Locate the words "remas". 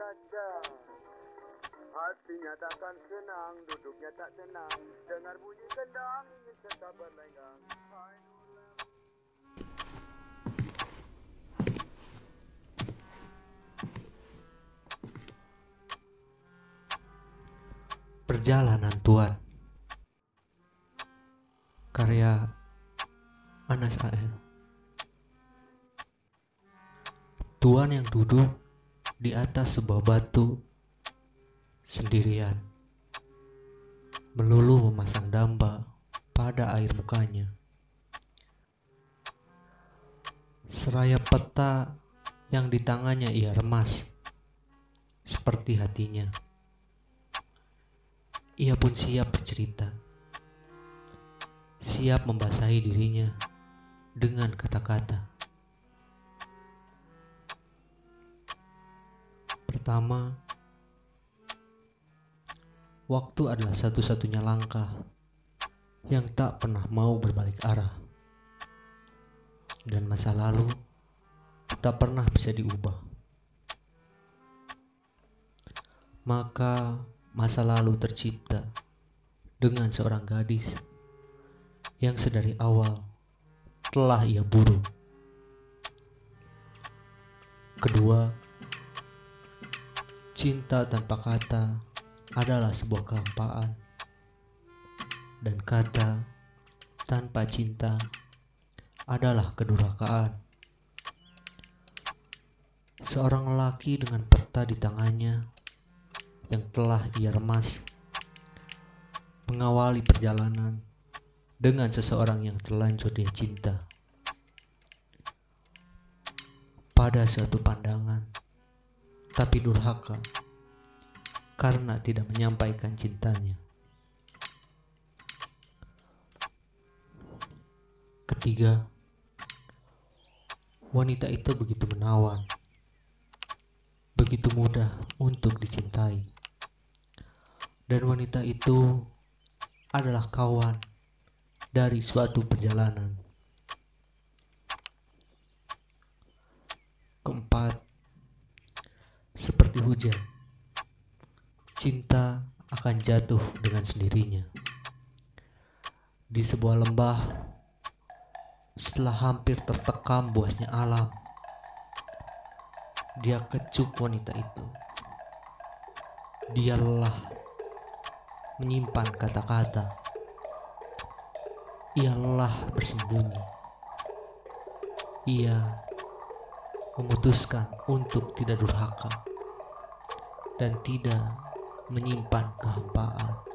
43.52-44.08, 107.36-107.76